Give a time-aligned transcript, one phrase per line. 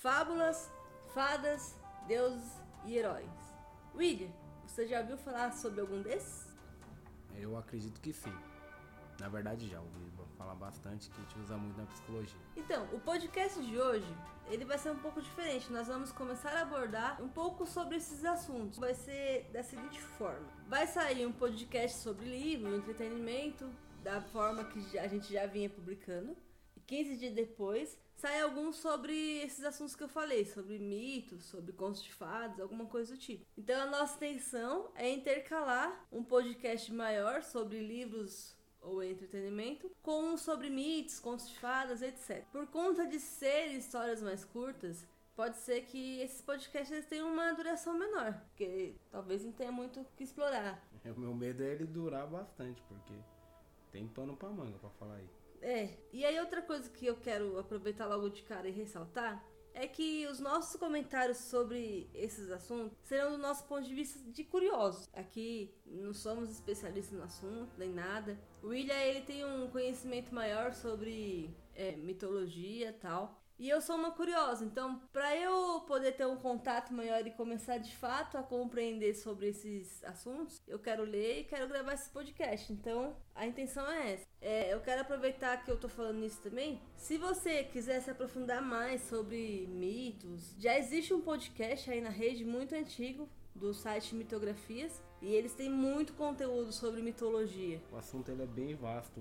[0.00, 0.70] Fábulas,
[1.12, 3.28] fadas, deuses e heróis.
[3.96, 4.30] William,
[4.64, 6.46] você já ouviu falar sobre algum desses?
[7.34, 8.32] Eu acredito que sim.
[9.18, 12.38] Na verdade já ouvi falar bastante que a gente usa muito na psicologia.
[12.56, 14.06] Então, o podcast de hoje,
[14.46, 15.72] ele vai ser um pouco diferente.
[15.72, 18.78] Nós vamos começar a abordar um pouco sobre esses assuntos.
[18.78, 23.68] Vai ser da seguinte forma: vai sair um podcast sobre livro, entretenimento,
[24.04, 26.36] da forma que a gente já vinha publicando.
[26.88, 31.72] E 15 dias depois, sai algum sobre esses assuntos que eu falei, sobre mitos, sobre
[31.72, 33.44] contos de fadas, alguma coisa do tipo.
[33.58, 40.38] Então a nossa intenção é intercalar um podcast maior sobre livros ou entretenimento, com um
[40.38, 42.42] sobre mitos, contos de fadas, etc.
[42.50, 47.98] Por conta de serem histórias mais curtas, pode ser que esses podcasts tenham uma duração
[47.98, 50.82] menor, porque talvez não tenha muito o que explorar.
[51.04, 53.14] O meu medo é ele durar bastante, porque
[53.92, 55.37] tem pano pra manga pra falar aí.
[55.60, 59.86] É, e aí outra coisa que eu quero aproveitar logo de cara e ressaltar é
[59.86, 65.08] que os nossos comentários sobre esses assuntos serão do nosso ponto de vista de curiosos.
[65.12, 68.36] Aqui não somos especialistas no assunto, nem nada.
[68.60, 73.37] O William, ele tem um conhecimento maior sobre é, mitologia tal.
[73.58, 77.78] E eu sou uma curiosa, então para eu poder ter um contato maior e começar
[77.78, 82.72] de fato a compreender sobre esses assuntos, eu quero ler e quero gravar esse podcast.
[82.72, 84.26] Então a intenção é essa.
[84.40, 86.80] É, eu quero aproveitar que eu tô falando isso também.
[86.96, 92.44] Se você quiser se aprofundar mais sobre mitos, já existe um podcast aí na rede
[92.44, 97.82] muito antigo do site Mitografias e eles têm muito conteúdo sobre mitologia.
[97.90, 99.20] O assunto ele é bem vasto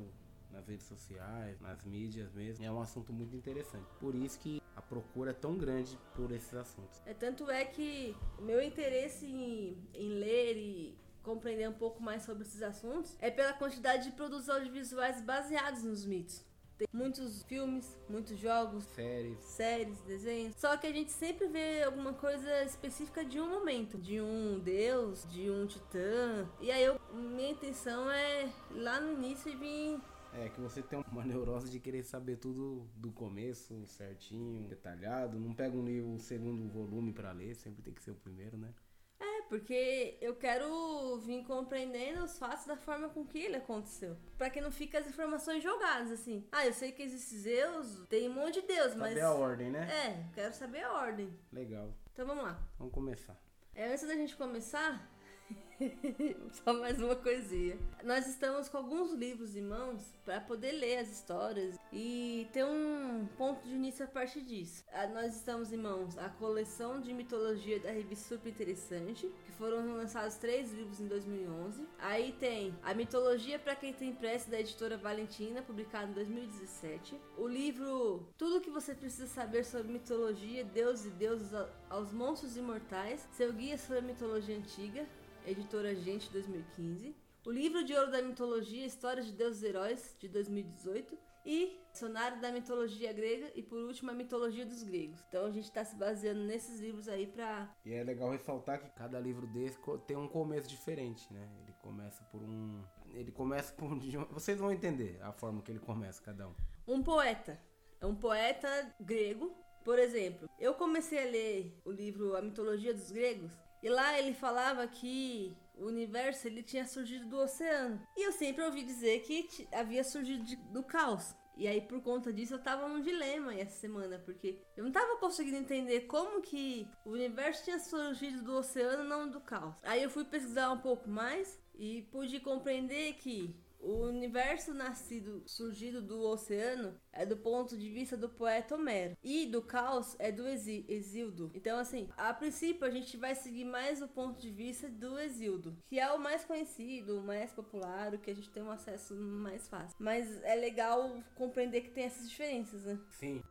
[0.58, 2.66] nas redes sociais, nas mídias mesmo.
[2.66, 3.88] É um assunto muito interessante.
[4.00, 7.02] Por isso que a procura é tão grande por esses assuntos.
[7.06, 12.24] É tanto é que o meu interesse em, em ler e compreender um pouco mais
[12.24, 16.44] sobre esses assuntos é pela quantidade de produtos audiovisuais baseados nos mitos.
[16.78, 20.56] Tem muitos filmes, muitos jogos, séries, séries, desenhos.
[20.58, 25.28] Só que a gente sempre vê alguma coisa específica de um momento, de um deus,
[25.28, 26.48] de um titã.
[26.62, 30.00] E aí eu, minha intenção é lá no início vir
[30.34, 35.40] é que você tem uma neurose de querer saber tudo do começo, certinho, detalhado.
[35.40, 38.58] Não pega um livro, o segundo volume para ler, sempre tem que ser o primeiro,
[38.58, 38.74] né?
[39.20, 44.16] É, porque eu quero vir compreendendo os fatos da forma com que ele aconteceu.
[44.38, 46.46] para que não fique as informações jogadas, assim.
[46.52, 49.10] Ah, eu sei que existem Zeus, tem um monte de Deus, saber mas.
[49.10, 49.88] Saber a ordem, né?
[49.90, 51.34] É, quero saber a ordem.
[51.52, 51.94] Legal.
[52.14, 52.60] Então vamos lá.
[52.78, 53.40] Vamos começar.
[53.74, 55.08] É, antes da gente começar,
[56.64, 57.78] Só mais uma coisinha.
[58.04, 63.28] Nós estamos com alguns livros em mãos para poder ler as histórias e ter um
[63.38, 64.84] ponto de início a partir disso.
[64.92, 69.96] Ah, nós estamos em mãos a coleção de mitologia da revista Super Interessante, que foram
[69.96, 71.86] lançados três livros em 2011.
[72.00, 77.20] Aí tem a mitologia para quem tem pressa da editora Valentina, publicado em 2017.
[77.38, 81.52] O livro Tudo o que você precisa saber sobre mitologia, deuses e deuses
[81.88, 85.08] aos monstros imortais, seu guia sobre a mitologia antiga,
[85.50, 87.16] editora Gente 2015.
[87.46, 91.18] O livro de ouro da mitologia, Histórias de Deuses e Heróis, de 2018.
[91.46, 95.24] E Dicionário da Mitologia Grega e por último a Mitologia dos Gregos.
[95.30, 97.74] Então a gente está se baseando nesses livros aí pra.
[97.86, 101.50] E é legal ressaltar que cada livro desse tem um começo diferente, né?
[101.64, 102.84] Ele começa por um.
[103.14, 103.98] Ele começa por um.
[104.30, 106.54] Vocês vão entender a forma que ele começa, cada um.
[106.86, 107.58] Um poeta.
[108.02, 109.56] É um poeta grego.
[109.86, 114.34] Por exemplo, eu comecei a ler o livro A Mitologia dos Gregos e lá ele
[114.34, 118.02] falava que o universo ele tinha surgido do oceano.
[118.16, 121.36] E eu sempre ouvi dizer que havia surgido de, do caos.
[121.56, 125.18] E aí, por conta disso, eu tava num dilema essa semana, porque eu não tava
[125.18, 129.74] conseguindo entender como que o universo tinha surgido do oceano, não do caos.
[129.82, 136.02] Aí eu fui pesquisar um pouco mais e pude compreender que o universo nascido, surgido
[136.02, 139.18] do oceano, é do ponto de vista do poeta Homero.
[139.24, 141.52] E do caos é do Exildo.
[141.54, 145.78] Então, assim, a princípio a gente vai seguir mais o ponto de vista do Exildo,
[145.88, 149.16] que é o mais conhecido, o mais popular, o que a gente tem um acesso
[149.16, 149.96] mais fácil.
[150.00, 153.00] Mas é legal compreender que tem essas diferenças, né?
[153.12, 153.44] Sim.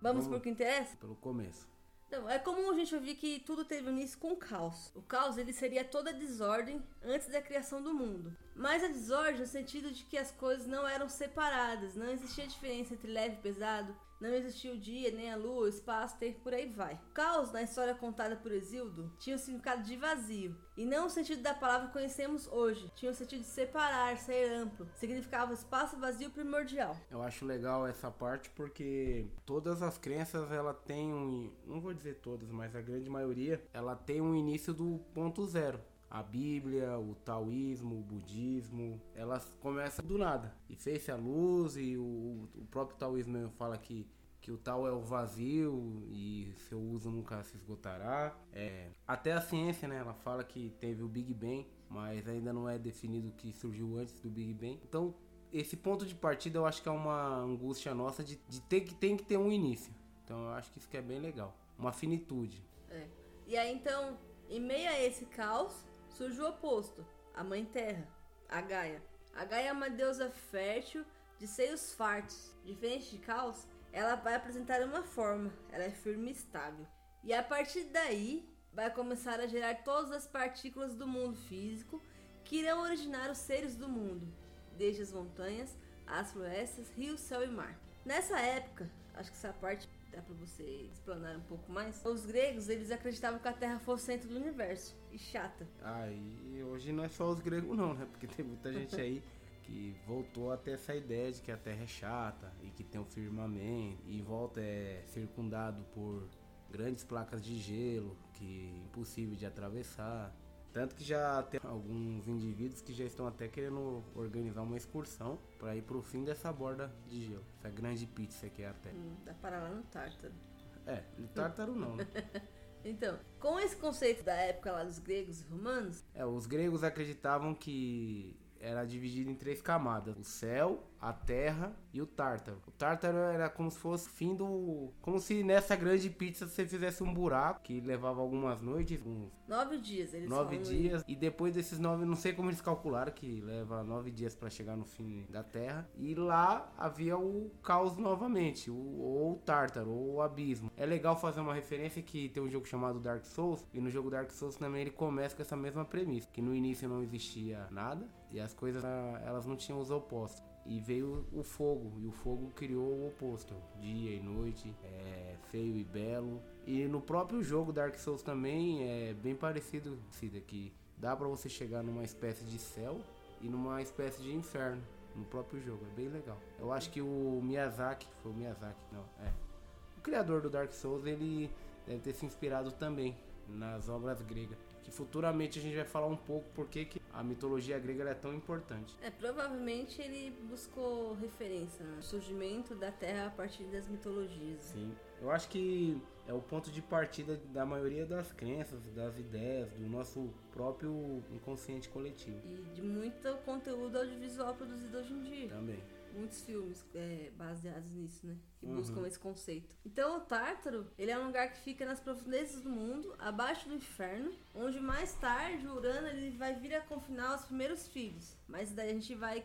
[0.00, 0.96] Vamos, Vamos pro que interessa?
[0.96, 1.68] Pelo começo.
[2.08, 4.90] Então, é comum a gente ouvir que tudo teve início com o caos.
[4.94, 8.34] O caos ele seria toda a desordem antes da criação do mundo.
[8.56, 12.94] Mas a desordem no sentido de que as coisas não eram separadas, não existia diferença
[12.94, 16.52] entre leve e pesado, não existia o dia, nem a lua, o espaço, tempo, por
[16.52, 16.94] aí vai.
[16.94, 21.10] O caos, na história contada por Exildo, tinha o significado de vazio, e não o
[21.10, 22.90] sentido da palavra que conhecemos hoje.
[22.94, 24.88] Tinha o sentido de separar, ser amplo.
[24.94, 26.96] Significava espaço vazio primordial.
[27.10, 31.52] Eu acho legal essa parte porque todas as crenças, ela tem um...
[31.66, 35.80] Não vou dizer todas, mas a grande maioria, ela tem um início do ponto zero
[36.10, 40.54] a Bíblia, o taoísmo, o budismo, elas começam do nada.
[40.68, 44.06] E fez-se a luz e o, o próprio taoísmo fala que,
[44.40, 48.34] que o tal é o vazio e seu uso nunca se esgotará.
[48.52, 52.68] É, até a ciência, né, ela fala que teve o Big Bang, mas ainda não
[52.68, 54.80] é definido o que surgiu antes do Big Bang.
[54.88, 55.14] Então,
[55.52, 58.94] esse ponto de partida eu acho que é uma angústia nossa de, de ter que
[58.94, 59.92] tem que ter um início.
[60.24, 62.62] Então, eu acho que isso que é bem legal, uma finitude.
[62.90, 63.06] É.
[63.46, 64.18] E aí então,
[64.48, 65.87] em meio a esse caos,
[66.18, 68.04] surge o oposto, a Mãe Terra,
[68.48, 69.00] a Gaia.
[69.36, 71.04] A Gaia é uma deusa fértil
[71.38, 72.52] de seios fartos.
[72.64, 76.84] Diferente de Caos, ela vai apresentar uma forma, ela é firme e estável.
[77.22, 82.02] E a partir daí, vai começar a gerar todas as partículas do mundo físico
[82.44, 84.26] que irão originar os seres do mundo,
[84.76, 87.78] desde as montanhas, as florestas, rios, céu e mar.
[88.04, 92.04] Nessa época, acho que essa parte dá para você explanar um pouco mais.
[92.04, 94.96] Os gregos, eles acreditavam que a Terra fosse o centro do universo.
[95.10, 95.66] E chata.
[96.10, 98.06] E hoje não é só os gregos não, né?
[98.10, 99.22] Porque tem muita gente aí
[99.62, 103.00] que voltou a ter essa ideia de que a Terra é chata e que tem
[103.00, 106.26] um firmamento e volta é circundado por
[106.70, 110.34] grandes placas de gelo que é impossível de atravessar.
[110.72, 115.74] Tanto que já tem alguns indivíduos que já estão até querendo organizar uma excursão para
[115.74, 118.96] ir pro fim dessa borda de gelo, essa grande pizza que é a Terra.
[118.96, 120.34] Hum, dá para lá no Tártaro.
[120.86, 122.06] É, no Tártaro não, né?
[122.84, 127.52] Então, com esse conceito da época lá dos gregos e romanos, É, os gregos acreditavam
[127.52, 132.60] que era dividido em três camadas: o céu, a terra e o tártaro.
[132.66, 134.92] O tártaro era como se fosse o fim do.
[135.00, 139.78] Como se nessa grande pizza você fizesse um buraco que levava algumas noites, uns nove
[139.78, 141.02] dias eles nove dias.
[141.06, 144.76] E depois desses nove, não sei como eles calcularam, que leva nove dias para chegar
[144.76, 145.88] no fim da terra.
[145.96, 150.70] E lá havia o caos novamente, o, ou o tártaro, ou o abismo.
[150.76, 153.64] É legal fazer uma referência que tem um jogo chamado Dark Souls.
[153.72, 156.88] E no jogo Dark Souls também ele começa com essa mesma premissa: que no início
[156.88, 160.42] não existia nada e as coisas ah, elas não tinham os opostos.
[160.66, 165.76] E veio o fogo, e o fogo criou o oposto, dia e noite, é, feio
[165.78, 166.42] e belo.
[166.66, 171.48] E no próprio jogo Dark Souls também é bem parecido, Cida, que dá pra você
[171.48, 173.00] chegar numa espécie de céu
[173.40, 174.82] e numa espécie de inferno
[175.16, 176.38] no próprio jogo, é bem legal.
[176.58, 179.32] Eu acho que o Miyazaki, foi o Miyazaki, não, é.
[179.96, 181.50] O criador do Dark Souls, ele
[181.86, 183.16] deve ter se inspirado também
[183.48, 184.58] nas obras gregas.
[184.88, 188.32] Que futuramente a gente vai falar um pouco porque que a mitologia grega é tão
[188.32, 188.96] importante.
[189.02, 194.62] É, provavelmente ele buscou referência no surgimento da Terra a partir das mitologias.
[194.62, 194.94] Sim.
[195.20, 199.88] Eu acho que é o ponto de partida da maioria das crenças, das ideias, do
[199.88, 202.40] nosso próprio inconsciente coletivo.
[202.46, 205.48] E de muito conteúdo audiovisual produzido hoje em dia.
[205.48, 205.82] Também.
[206.18, 208.36] Muitos filmes é, baseados nisso, né?
[208.58, 208.74] Que Uhum.
[208.76, 209.74] buscam esse conceito.
[209.86, 213.74] Então o Tártaro, ele é um lugar que fica nas profundezas do mundo, abaixo do
[213.74, 218.34] inferno, onde mais tarde o Urano ele vai vir a confinar os primeiros filhos.
[218.48, 219.44] Mas daí a gente vai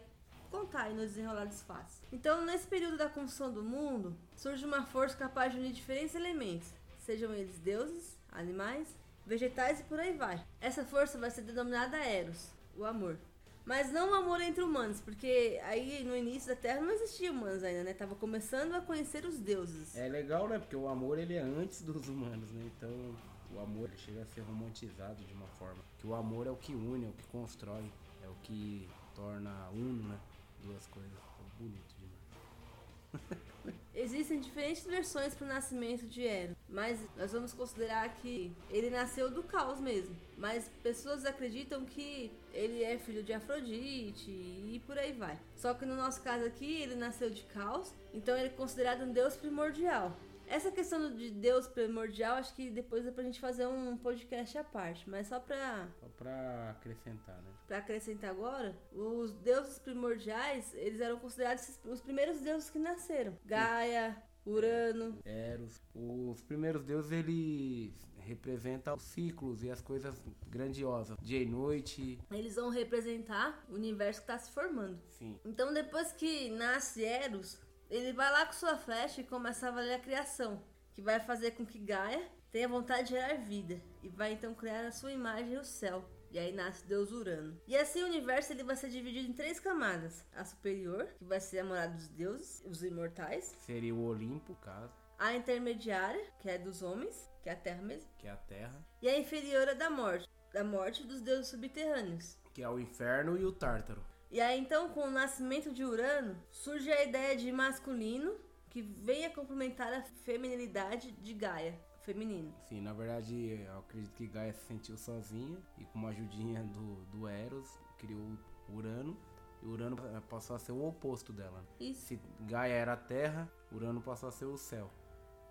[0.50, 1.96] contar aí no desenrolar dos fatos.
[2.12, 6.68] Então, nesse período da construção do mundo, surge uma força capaz de unir diferentes elementos,
[7.00, 8.88] sejam eles deuses, animais,
[9.26, 10.44] vegetais e por aí vai.
[10.62, 13.18] Essa força vai ser denominada Eros, o amor.
[13.66, 17.64] Mas não o amor entre humanos, porque aí no início da Terra não existia humanos
[17.64, 17.94] ainda, né?
[17.94, 19.96] Tava começando a conhecer os deuses.
[19.96, 20.60] É legal, né?
[20.60, 22.70] Porque o amor ele é antes dos humanos, né?
[22.76, 23.16] Então
[23.54, 25.82] o amor chega a ser romantizado de uma forma.
[25.98, 27.90] Que o amor é o que une, é o que constrói,
[28.22, 30.20] é o que torna uno, né?
[30.62, 31.14] Duas coisas.
[31.14, 33.44] É bonito demais.
[33.96, 39.30] Existem diferentes versões para o nascimento de Eros, mas nós vamos considerar que ele nasceu
[39.30, 40.16] do caos mesmo.
[40.36, 45.40] Mas pessoas acreditam que ele é filho de Afrodite e por aí vai.
[45.56, 49.14] Só que no nosso caso aqui, ele nasceu de caos, então ele é considerado um
[49.14, 50.18] deus primordial.
[50.48, 54.64] Essa questão de deus primordial, acho que depois é pra gente fazer um podcast à
[54.64, 57.52] parte, mas só pra Só pra acrescentar, né?
[57.68, 63.38] Pra acrescentar agora, os deuses primordiais, eles eram considerados os primeiros deuses que nasceram.
[63.46, 65.18] Gaia, Urano.
[65.26, 65.82] Eros.
[65.96, 71.18] Os primeiros deuses eles representam os ciclos e as coisas grandiosas.
[71.22, 72.20] Dia e noite.
[72.32, 75.00] Eles vão representar o universo que está se formando.
[75.10, 75.40] Sim.
[75.46, 77.60] Então, depois que nasce Eros,
[77.94, 80.62] ele vai lá com sua flecha e começa a valer a criação,
[80.94, 84.86] que vai fazer com que Gaia tenha vontade de gerar vida e vai então criar
[84.86, 86.04] a sua imagem no céu.
[86.32, 87.56] E aí nasce Deus Urano.
[87.68, 91.40] E assim o universo ele vai ser dividido em três camadas: a superior, que vai
[91.40, 96.58] ser a morada dos deuses, os imortais, Seria o Olimpo, caso, a intermediária, que é
[96.58, 99.76] dos homens, que é a terra mesmo, que é a Terra, e a inferior é
[99.76, 102.36] da morte, da morte dos deuses subterrâneos.
[102.56, 104.04] que é o Inferno e o Tártaro.
[104.34, 108.34] E aí então, com o nascimento de Urano, surge a ideia de masculino
[108.68, 112.52] que vem a complementar a feminilidade de Gaia, feminino.
[112.68, 117.06] Sim, na verdade, eu acredito que Gaia se sentiu sozinha e com uma ajudinha do,
[117.12, 118.36] do Eros, criou
[118.70, 119.16] Urano.
[119.62, 119.98] E Urano
[120.28, 121.64] passou a ser o oposto dela.
[121.80, 124.90] Isso, Se Gaia era a terra, Urano passou a ser o céu.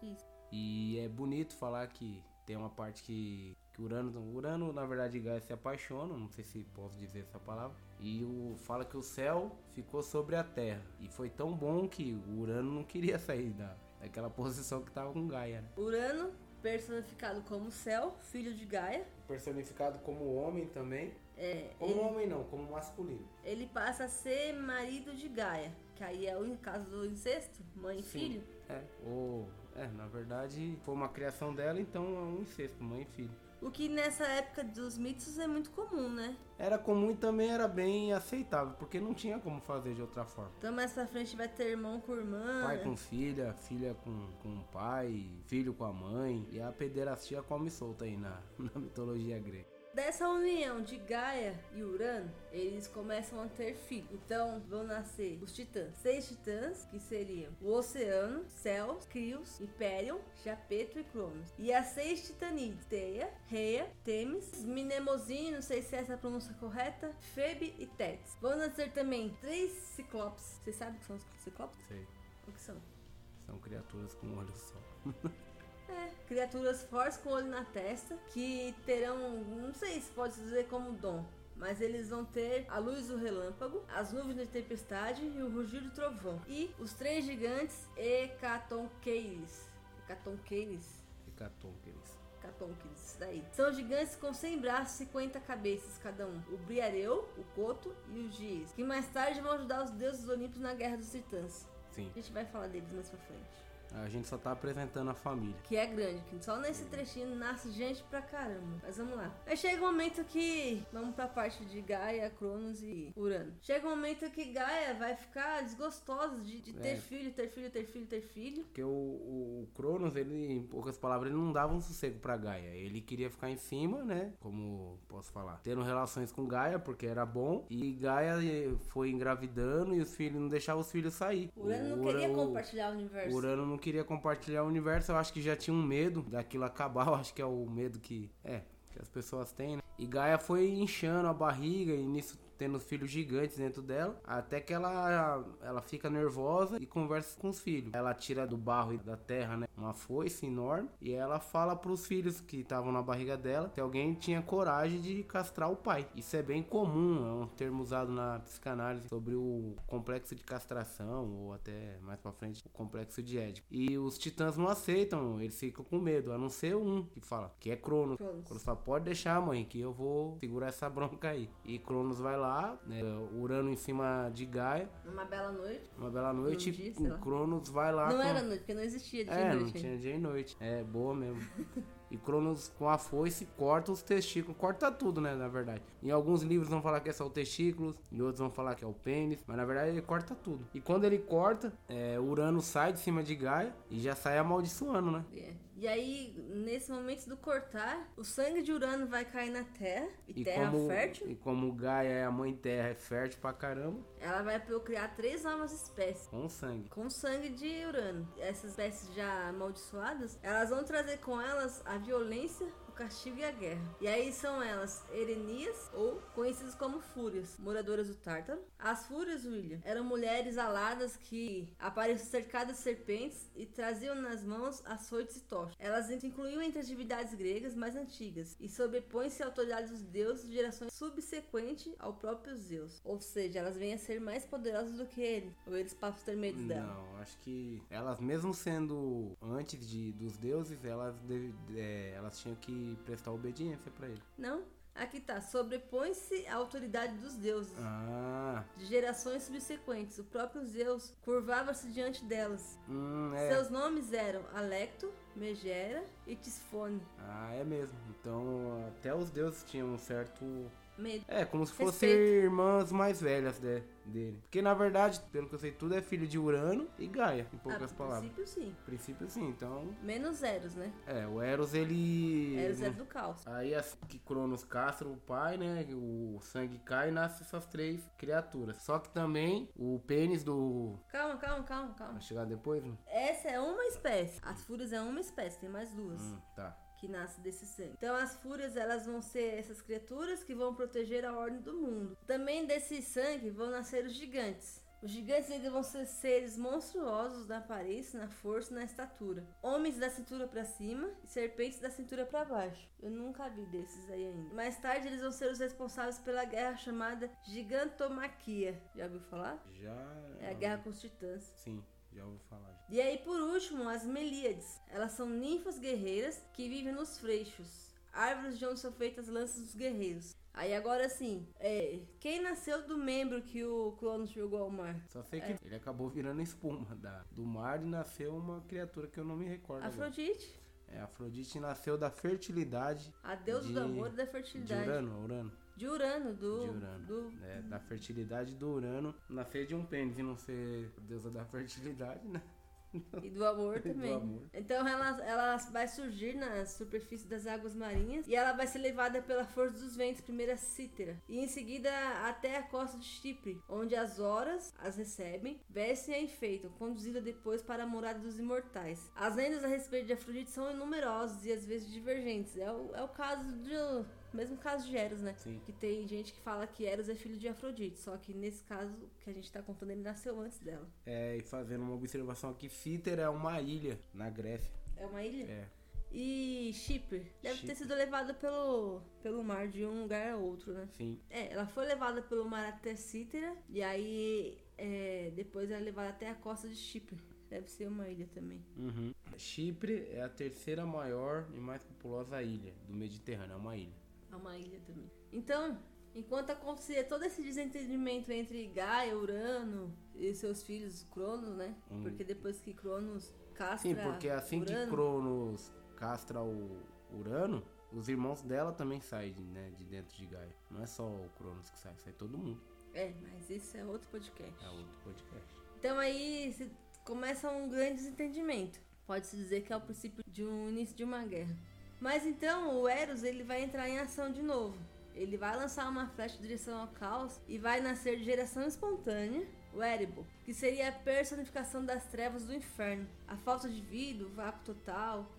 [0.03, 0.27] isso.
[0.51, 5.41] E é bonito falar que tem uma parte que, que Urano, Urano, na verdade, Gaia
[5.41, 7.77] se apaixonam, não sei se posso dizer essa palavra.
[8.03, 10.83] E o, fala que o céu ficou sobre a terra.
[11.01, 15.13] E foi tão bom que o Urano não queria sair da, daquela posição que tava
[15.13, 15.69] com Gaia, né?
[15.77, 19.07] Urano, personificado como céu, filho de Gaia.
[19.29, 21.13] Personificado como homem também.
[21.37, 23.27] É, Como ele, homem não, como masculino.
[23.43, 28.01] ele passa a ser marido de Gaia, que aí é o caso do incesto, mãe
[28.01, 28.19] e Sim.
[28.19, 28.43] filho.
[28.69, 33.05] É, ou, é, na verdade, foi uma criação dela, então é um incesto, mãe e
[33.07, 33.31] filho.
[33.63, 36.37] O que nessa época dos mitos é muito comum, né?
[36.59, 40.51] Era comum e também era bem aceitável, porque não tinha como fazer de outra forma.
[40.59, 42.65] Então mais pra frente vai ter irmão com irmã.
[42.65, 46.45] Pai com filha, filha com, com pai, filho com a mãe.
[46.51, 49.72] E a pederastia come solta aí na, na mitologia grega.
[49.95, 54.09] Dessa união de Gaia e Urano, eles começam a ter filhos.
[54.11, 55.95] Então vão nascer os titãs.
[55.99, 61.47] Seis titãs, que seriam o Oceano, Céus, Crios, Hyperion, Japeto e Cronos.
[61.59, 66.55] E as seis titanides, Teia, Reia, Temis, Minemosine, não sei se é essa a pronúncia
[66.55, 68.35] correta, Febe e Tétis.
[68.41, 70.59] Vão nascer também três ciclopes.
[70.65, 71.79] Vocês sabem o que são os ciclopes?
[71.89, 72.07] Sei,
[72.49, 72.77] O que são?
[73.45, 74.81] são criaturas com um olho só.
[75.93, 80.93] É, criaturas fortes com olho na testa que terão, não sei se pode dizer como
[80.93, 85.51] dom, mas eles vão ter a luz do relâmpago, as nuvens de tempestade e o
[85.53, 86.41] rugir do trovão.
[86.49, 89.69] E os três gigantes Hecatonqueires.
[89.99, 90.89] Hecatonqueires.
[91.29, 92.19] Hecatonqueres.
[92.39, 93.45] Hecatonqueires, isso daí.
[93.53, 96.43] São gigantes com 100 braços e 50 cabeças cada um.
[96.51, 100.61] O Briareu, o Coto e o Giz, que mais tarde vão ajudar os deuses olímpicos
[100.63, 101.67] na Guerra dos Titãs.
[101.93, 103.72] Sim, A gente vai falar deles mais pra frente.
[103.95, 105.57] A gente só tá apresentando a família.
[105.65, 108.79] Que é grande, que só nesse trechinho nasce gente pra caramba.
[108.83, 109.33] Mas vamos lá.
[109.47, 110.83] Aí chega um momento que.
[110.93, 113.53] Vamos pra parte de Gaia, Cronos e Urano.
[113.61, 116.97] Chega um momento que Gaia vai ficar desgostosa de, de ter É.
[116.97, 118.65] filho, ter filho, ter filho, ter filho.
[118.65, 122.37] Porque o, o, o Cronos, ele, em poucas palavras, ele não dava um sossego pra
[122.37, 122.71] Gaia.
[122.75, 124.33] Ele queria ficar em cima, né?
[124.41, 125.61] Como posso falar?
[125.63, 127.67] Tendo relações com Gaia, porque era bom.
[127.71, 131.51] E Gaia eh, foi engravidando e os filhos não deixavam os filhos sair.
[131.57, 133.37] Urano não O queria Ura- o- compartilhar o universo.
[133.37, 137.09] Urano não queria compartilhar o universo, eu acho que já tinha um medo daquilo acabar,
[137.09, 138.31] eu acho que é o medo que.
[138.45, 138.63] É,
[138.93, 139.83] que as pessoas têm, né?
[139.99, 144.73] E Gaia foi inchando a barriga e nisso tendo filhos gigantes dentro dela, até que
[144.73, 147.93] ela ela fica nervosa e conversa com os filhos.
[147.95, 152.07] Ela tira do barro e da terra, né, uma foice enorme e ela fala pros
[152.07, 156.07] filhos que estavam na barriga dela que alguém tinha coragem de castrar o pai.
[156.15, 161.31] Isso é bem comum, é um termo usado na psicanálise sobre o complexo de castração
[161.31, 163.67] ou até mais pra frente o complexo de Édipo.
[163.71, 167.55] E os titãs não aceitam, eles ficam com medo, a não ser um que fala,
[167.59, 168.17] que é Cronos.
[168.17, 168.45] Cronos.
[168.45, 171.49] Cronos fala, pode deixar, mãe, que eu vou segurar essa bronca aí.
[171.65, 172.42] E Cronos vai lá,
[172.87, 173.01] né,
[173.39, 175.85] Urano em cima de Gaia, Uma bela noite.
[175.99, 177.17] uma bela noite, dia, e sei lá.
[177.17, 178.23] o Cronos vai lá não com...
[178.23, 179.79] era noite, porque não existia dia É, e não noite.
[179.81, 180.57] tinha dia e noite.
[180.61, 181.41] É, boa mesmo.
[182.11, 185.81] E Cronos com a foice corta os testículos, corta tudo, né, na verdade.
[186.03, 188.85] Em alguns livros vão falar que é só o testículos, em outros vão falar que
[188.85, 190.67] é o pênis, mas na verdade ele corta tudo.
[190.75, 195.11] E quando ele corta, é, Urano sai de cima de Gaia e já sai amaldiçoando,
[195.11, 195.25] né?
[195.35, 195.53] É.
[195.83, 200.07] E aí, nesse momento do cortar, o sangue de Urano vai cair na Terra.
[200.29, 201.29] E, E Terra como, fértil.
[201.29, 205.43] e como Gaia é a mãe terra, é fértil pra caramba, Ela vai procriar três
[205.43, 206.29] novas espécies.
[206.29, 206.89] com sangue.
[206.89, 208.33] Com sangue de Urano.
[208.39, 213.51] Essas espécies já amaldiçoadas, elas vão trazer com elas a violência, o castigo e a
[213.51, 213.97] guerra.
[214.01, 218.61] E aí são elas Erenias, ou conhecidas como Fúrias, moradoras do Tártaro.
[218.79, 224.83] As Fúrias, William, eram mulheres aladas que apareciam cercadas de serpentes e traziam nas mãos
[224.85, 225.75] açoites e tochas.
[225.79, 230.55] Elas incluíam entre as divindades gregas mais antigas e sobrepõem-se à autoridade dos deuses de
[230.55, 233.01] gerações subsequentes ao próprio Zeus.
[233.05, 236.25] Ou seja, elas vêm a ser mais poderosas do que ele, ou eles passam a
[236.27, 236.87] ter medo dela.
[236.87, 242.57] Não, acho que elas mesmo sendo antes de, dos deuses, elas, deve- é, elas tinham
[242.57, 244.23] que prestar obediência pra ele.
[244.39, 244.63] Não?
[244.95, 245.41] Aqui tá.
[245.41, 247.73] Sobrepõe-se à autoridade dos deuses.
[247.81, 250.19] Ah, De gerações subsequentes.
[250.19, 252.79] O próprio Zeus curvava-se diante delas.
[252.89, 253.49] hum, é.
[253.55, 257.01] Seus nomes eram Alecto, Megera e Tisfone.
[257.21, 257.97] Ah, é mesmo.
[258.11, 260.45] Então, até os deuses tinham um certo.
[260.99, 261.25] Medo.
[261.27, 264.39] É, como se fossem irmãs mais velhas de- dele.
[264.43, 267.57] Porque na verdade, pelo que eu sei, tudo é filho de Urano e Gaia, em
[267.59, 268.31] poucas a palavras.
[268.33, 268.77] princípio, sim.
[268.85, 269.49] Princípio, sim.
[269.49, 270.93] Então, Menos Eros, né?
[271.07, 272.57] é, o Eros ele.
[272.59, 273.47] Eros é do caos.
[273.47, 275.87] Aí assim que Cronos castra o pai, né?
[275.95, 278.77] O sangue cai e nasce essas três criaturas.
[278.83, 280.99] Só que também o pênis do.
[281.09, 282.13] Calma, calma, calma, calma.
[282.15, 282.83] Vai chegar depois?
[282.85, 282.93] Né?
[283.07, 284.41] Essa é uma espécie.
[284.43, 286.21] As fúrias é uma espécie, tem mais duas.
[286.21, 286.77] Hum, tá.
[287.03, 287.95] Que nasce desse sangue.
[287.99, 292.17] Então as fúrias elas vão ser essas criaturas que vão proteger a ordem do mundo.
[292.29, 294.81] Também desse sangue vão nascer os gigantes.
[295.03, 299.45] Os gigantes ainda vão ser seres monstruosos na aparência, na força, na estatura.
[299.61, 302.89] Homens da cintura para cima e serpentes da cintura para baixo.
[303.03, 304.55] Eu nunca vi desses aí ainda.
[304.55, 308.81] Mais tarde eles vão ser os responsáveis pela guerra chamada Gigantomaquia.
[308.95, 309.61] Já ouviu falar?
[309.73, 310.37] Já.
[310.39, 311.53] É a guerra com os titãs.
[311.57, 312.85] Sim, já ouvi falar.
[312.89, 314.81] E aí, por último, as Melíades.
[314.89, 319.75] Elas são ninfas guerreiras que vivem nos freixos, árvores de onde são feitas lanças dos
[319.75, 320.35] guerreiros.
[320.55, 325.01] Aí agora sim, é, quem nasceu do membro que o Cronos jogou ao mar?
[325.09, 329.19] Só sei que ele acabou virando espuma da, do mar e nasceu uma criatura que
[329.19, 329.85] eu não me recordo.
[329.87, 330.09] agora.
[330.09, 333.15] Afrodite, É, Afrodite nasceu da fertilidade.
[333.23, 334.83] a deusa de- do amor e da De fertilidade.
[334.83, 335.53] Urano, Urano.
[335.83, 336.61] De Urano, do.
[336.61, 337.07] De Urano.
[337.07, 339.13] do- É, da fertilidade do Urano.
[339.29, 342.41] Nascer de um pênis e não ser deusa da fertilidade, né?
[343.21, 344.15] E do amor E do também.
[344.15, 344.43] amor.
[344.55, 349.21] Então ela, ela vai surgir na superfície das águas marinhas e ela vai ser levada
[349.21, 351.91] pela força dos ventos, primeiro a Cítera, e em seguida
[352.29, 357.21] até a costa de Chipre, onde as horas as recebem, vestem e a enfeitam, conduzida
[357.21, 359.11] depois para a morada dos imortais.
[359.17, 362.57] As lendas a respeito de Afrodite são numerosas e às vezes divergentes.
[362.57, 365.35] É o, é o caso do mesmo caso de Eros, né?
[365.39, 365.61] Sim.
[365.65, 368.95] Que tem gente que fala que Eros é filho de Afrodite, só que nesse caso
[369.21, 370.89] que a gente tá contando ele nasceu antes dela.
[371.07, 374.73] É, e fazendo uma observação aqui, Fiter é uma ilha na Grécia.
[374.97, 375.45] É uma ilha?
[375.45, 375.69] É.
[376.15, 377.75] E Chipre deve ter Chipre.
[377.77, 380.87] sido levada pelo, pelo mar de um lugar a outro, né?
[380.93, 381.19] Sim.
[381.31, 386.11] É, ela foi levada pelo mar até Cítera e aí é, depois ela é levada
[386.11, 387.19] até a costa de Chipre.
[387.49, 388.63] Deve ser uma ilha também.
[388.77, 389.13] Uhum.
[389.37, 393.55] Chipre é a terceira maior e mais populosa ilha do Mediterrâneo.
[393.55, 394.02] É uma ilha.
[394.33, 395.11] É uma ilha também.
[395.31, 395.79] Então,
[396.15, 401.77] enquanto acontecia todo esse desentendimento entre Gaia, Urano e seus filhos Cronos, né?
[401.91, 402.03] Hum.
[402.03, 407.63] Porque depois que Cronos castra Sim, porque assim que Urano, Cronos castra o Urano,
[407.93, 410.57] os irmãos dela também saem né, de dentro de Gaia.
[410.71, 412.61] Não é só o Cronos que sai, sai todo mundo.
[412.95, 414.65] É, mas isso é outro podcast.
[414.65, 415.61] É outro podcast.
[415.79, 416.55] Então aí
[417.05, 418.81] começa um grande desentendimento.
[419.07, 421.57] Pode-se dizer que é o princípio de um início de uma guerra.
[422.03, 424.77] Mas então o Eros ele vai entrar em ação de novo.
[425.15, 429.47] Ele vai lançar uma flecha em direção ao caos e vai nascer de geração espontânea
[429.73, 434.31] o Erebor, que seria a personificação das trevas do inferno, a falta de vida, o
[434.31, 435.31] vácuo total.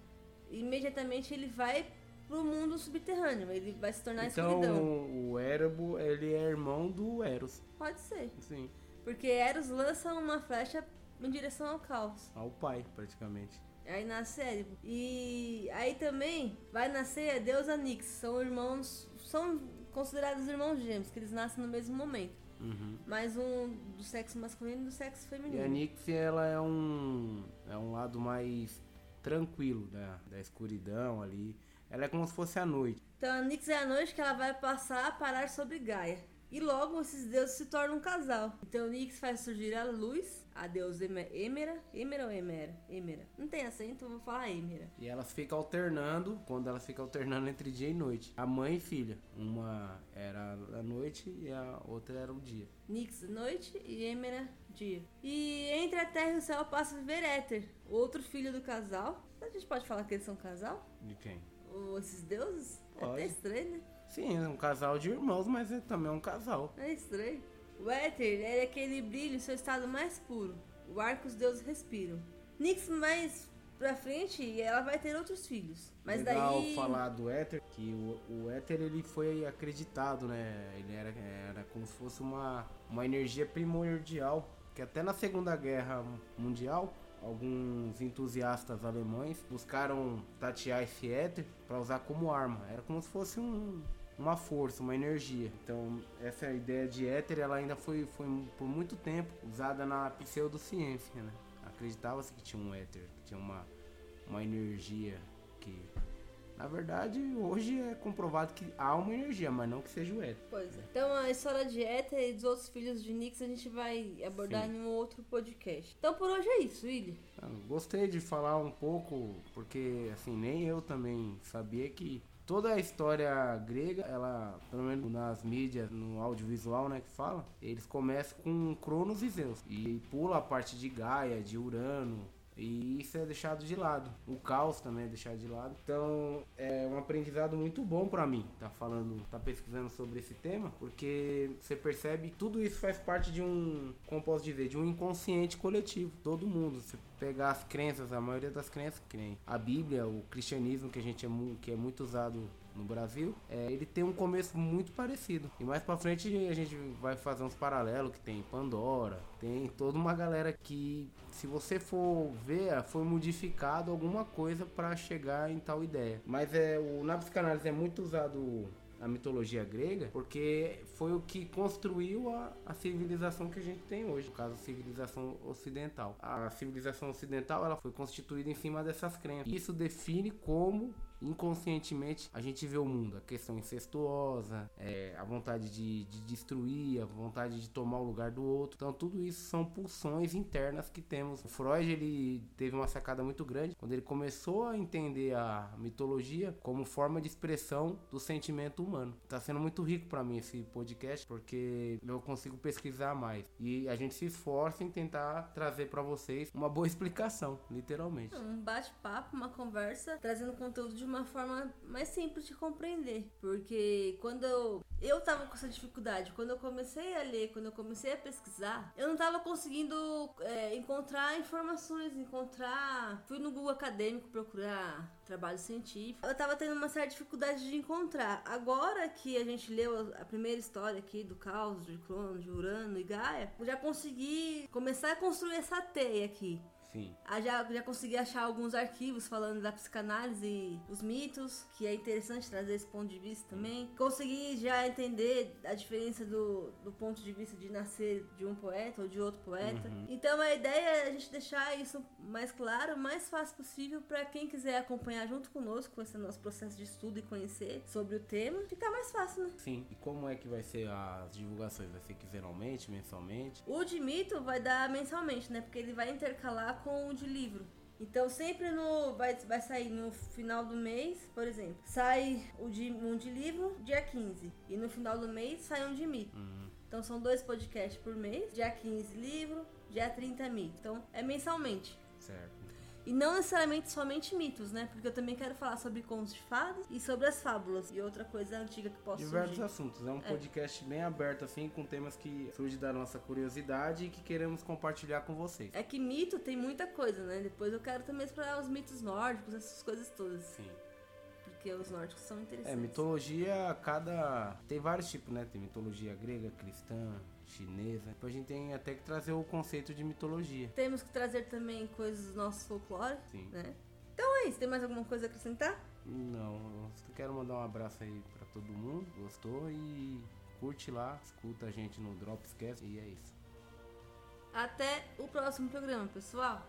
[0.50, 1.86] E imediatamente ele vai
[2.30, 4.58] pro mundo subterrâneo, ele vai se tornar escuridão.
[4.60, 7.62] Então o Erebo, ele é irmão do Eros.
[7.78, 8.70] Pode ser, Sim,
[9.04, 10.82] porque Eros lança uma flecha
[11.22, 12.32] em direção ao caos.
[12.34, 13.62] ao pai, praticamente.
[13.86, 14.78] Aí nasce Erebor.
[14.84, 18.06] E aí também vai nascer a deusa Nix.
[18.06, 19.10] São irmãos.
[19.26, 19.60] São
[19.92, 22.44] considerados irmãos gêmeos, que eles nascem no mesmo momento.
[22.60, 22.98] Uhum.
[23.06, 25.68] Mas um do sexo masculino e do sexo E a feminino.
[25.68, 28.82] Nix, ela é um, é um lado mais
[29.22, 31.56] tranquilo da, da escuridão ali.
[31.90, 33.02] Ela é como se fosse a noite.
[33.18, 36.18] Então a Nix é a noite que ela vai passar a parar sobre Gaia.
[36.52, 38.58] E logo esses deuses se tornam um casal.
[38.64, 41.78] Então Nix faz surgir a luz, a deusa Eme- Emera.
[41.94, 42.76] Emera ou Emera?
[42.90, 43.28] Emera.
[43.38, 44.90] Não tem acento, vou falar Emera.
[44.98, 48.34] E elas ficam alternando, quando elas ficam alternando entre dia e noite.
[48.38, 49.18] A mãe e filha.
[49.36, 52.68] Uma era a noite e a outra era o dia.
[52.88, 55.04] Nix noite e Emera dia.
[55.22, 59.24] E entre a terra e o céu passa a viver Éter, outro filho do casal.
[59.42, 60.88] A gente pode falar que eles são casal?
[61.02, 61.40] De quem?
[61.74, 62.82] Ou esses deuses?
[62.96, 63.12] É Pode.
[63.14, 63.82] até estranho, né?
[64.08, 66.74] Sim, é um casal de irmãos, mas é também um casal.
[66.78, 67.42] É estranho.
[67.84, 70.56] O éter é aquele brilho em seu estado mais puro.
[70.88, 72.18] O ar que os deuses respiram.
[72.58, 75.92] Nix mais pra frente, ela vai ter outros filhos.
[76.06, 76.76] Mas Legal daí.
[76.76, 80.74] falar do éter, que o, o éter ele foi acreditado, né?
[80.78, 81.10] Ele era,
[81.50, 86.06] era como se fosse uma, uma energia primordial, que até na Segunda Guerra
[86.38, 92.66] Mundial, alguns entusiastas alemães buscaram tatear esse éter para usar como arma.
[92.72, 93.84] Era como se fosse um,
[94.18, 95.52] uma força, uma energia.
[95.64, 101.22] Então, essa ideia de éter, ela ainda foi, foi por muito tempo usada na pseudociência,
[101.22, 101.32] né?
[101.66, 103.66] Acreditava-se que tinha um éter, que tinha uma,
[104.28, 105.20] uma energia
[105.60, 105.82] que
[106.58, 110.38] na verdade hoje é comprovado que há uma energia, mas não que seja o éter.
[110.50, 110.82] Pois é.
[110.92, 114.68] Então a história de Éter e dos outros filhos de Nix a gente vai abordar
[114.68, 114.76] Sim.
[114.76, 115.96] em um outro podcast.
[115.98, 117.16] Então por hoje é isso, William.
[117.42, 122.80] Ah, Gostei de falar um pouco porque assim nem eu também sabia que toda a
[122.80, 128.76] história grega, ela pelo menos nas mídias, no audiovisual, né, que fala, eles começam com
[128.76, 129.64] Cronos e Zeus.
[129.68, 132.28] E pula a parte de Gaia, de Urano,
[132.58, 134.12] E isso é deixado de lado.
[134.28, 135.76] O caos também é deixado de lado.
[135.84, 140.72] Então é um aprendizado muito bom para mim, tá falando, tá pesquisando sobre esse tema,
[140.80, 145.58] porque você percebe tudo isso faz parte de um, como posso dizer, de um inconsciente
[145.58, 146.12] coletivo.
[146.24, 146.82] Todo mundo.
[146.82, 151.00] Você pegar as crenças, a maioria das crenças, que nem a Bíblia, o cristianismo que
[151.00, 151.30] a gente é,
[151.62, 155.50] que é muito usado no Brasil, é, ele tem um começo muito parecido.
[155.60, 159.98] E mais pra frente a gente vai fazer uns paralelos que tem Pandora, tem toda
[159.98, 165.84] uma galera que, se você for ver, foi modificado alguma coisa para chegar em tal
[165.84, 166.22] ideia.
[166.26, 168.68] Mas é o na psicanálise é muito usado
[169.04, 174.06] a mitologia grega, porque foi o que construiu a, a, civilização que a gente tem
[174.06, 176.16] hoje, no caso a civilização ocidental.
[176.22, 179.52] A civilização ocidental ela foi constituída em cima dessas crenças.
[179.52, 185.70] Isso define como inconscientemente a gente vê o mundo, a questão incestuosa, é, a vontade
[185.70, 188.76] de, de, destruir, a vontade de tomar o lugar do outro.
[188.76, 191.44] Então tudo isso são pulsões internas que temos.
[191.44, 196.58] O Freud ele teve uma sacada muito grande quando ele começou a entender a mitologia
[196.62, 199.16] como forma de expressão do sentimento humano.
[199.24, 203.96] Está sendo muito rico para mim esse podcast porque eu consigo pesquisar mais e a
[203.96, 208.36] gente se esforça em tentar trazer para vocês uma boa explicação, literalmente.
[208.36, 213.32] Um bate-papo, uma conversa, trazendo conteúdo de uma forma mais simples de compreender.
[213.40, 217.72] Porque quando eu, eu tava com essa dificuldade, quando eu comecei a ler, quando eu
[217.72, 219.96] comecei a pesquisar, eu não tava conseguindo
[220.40, 223.24] é, encontrar informações, encontrar.
[223.28, 226.26] Fui no Google Acadêmico procurar trabalho científico.
[226.26, 228.42] Eu tava tendo uma certa dificuldade de encontrar.
[228.46, 233.00] Agora que a gente leu a primeira história aqui do caos de Cronos, de Urano
[233.00, 236.62] e Gaia, eu já consegui começar a construir essa teia aqui.
[236.94, 237.16] Sim.
[237.26, 241.94] Ah, já, já consegui achar alguns arquivos falando da psicanálise e os mitos, que é
[241.94, 243.90] interessante trazer esse ponto de vista também.
[243.98, 249.02] Consegui já entender a diferença do, do ponto de vista de nascer de um poeta
[249.02, 249.90] ou de outro poeta.
[249.90, 250.06] Uhum.
[250.08, 254.48] Então a ideia é a gente deixar isso mais claro, mais fácil possível para quem
[254.48, 258.92] quiser acompanhar junto conosco esse nosso processo de estudo e conhecer sobre o tema, ficar
[258.92, 259.54] mais fácil, né?
[259.58, 259.88] Sim.
[259.90, 261.90] E como é que vai ser as divulgações?
[261.92, 263.64] Vai ser quinzenalmente, mensalmente?
[263.66, 265.62] O de mito vai dar mensalmente, né?
[265.62, 267.66] Porque ele vai intercalar com o de livro.
[268.00, 272.92] Então sempre no vai, vai sair no final do mês, por exemplo, sai o de,
[272.92, 276.38] um de livro dia 15 e no final do mês sai um de mito.
[276.38, 276.70] Uhum.
[276.88, 280.76] Então são dois podcasts por mês, dia 15 livro, dia 30 mito.
[280.80, 281.98] Então é mensalmente.
[282.20, 282.63] Certo.
[283.06, 284.88] E não necessariamente somente mitos, né?
[284.92, 287.92] Porque eu também quero falar sobre contos de fadas e sobre as fábulas.
[287.92, 289.64] E outra coisa antiga que posso Diversos surgir.
[289.64, 290.08] assuntos.
[290.08, 290.22] É um é.
[290.22, 295.22] podcast bem aberto, assim, com temas que surgem da nossa curiosidade e que queremos compartilhar
[295.22, 295.72] com vocês.
[295.74, 297.42] É que mito tem muita coisa, né?
[297.42, 300.44] Depois eu quero também explorar os mitos nórdicos, essas coisas todas.
[300.44, 300.70] Sim
[301.64, 302.78] porque os nórdicos são interessantes.
[302.78, 304.58] É, mitologia, cada.
[304.68, 305.48] Tem vários tipos, né?
[305.50, 308.08] Tem mitologia grega, cristã, chinesa.
[308.08, 310.70] Depois a gente tem até que trazer o conceito de mitologia.
[310.76, 313.48] Temos que trazer também coisas do nosso folclore, Sim.
[313.52, 313.74] né?
[314.14, 314.60] Então é isso.
[314.60, 315.80] Tem mais alguma coisa a acrescentar?
[316.06, 316.56] Não,
[317.08, 319.06] eu quero mandar um abraço aí para todo mundo.
[319.18, 320.22] Gostou e
[320.60, 323.34] curte lá, escuta a gente no Dropscast e é isso.
[324.54, 326.62] Até o próximo programa, pessoal.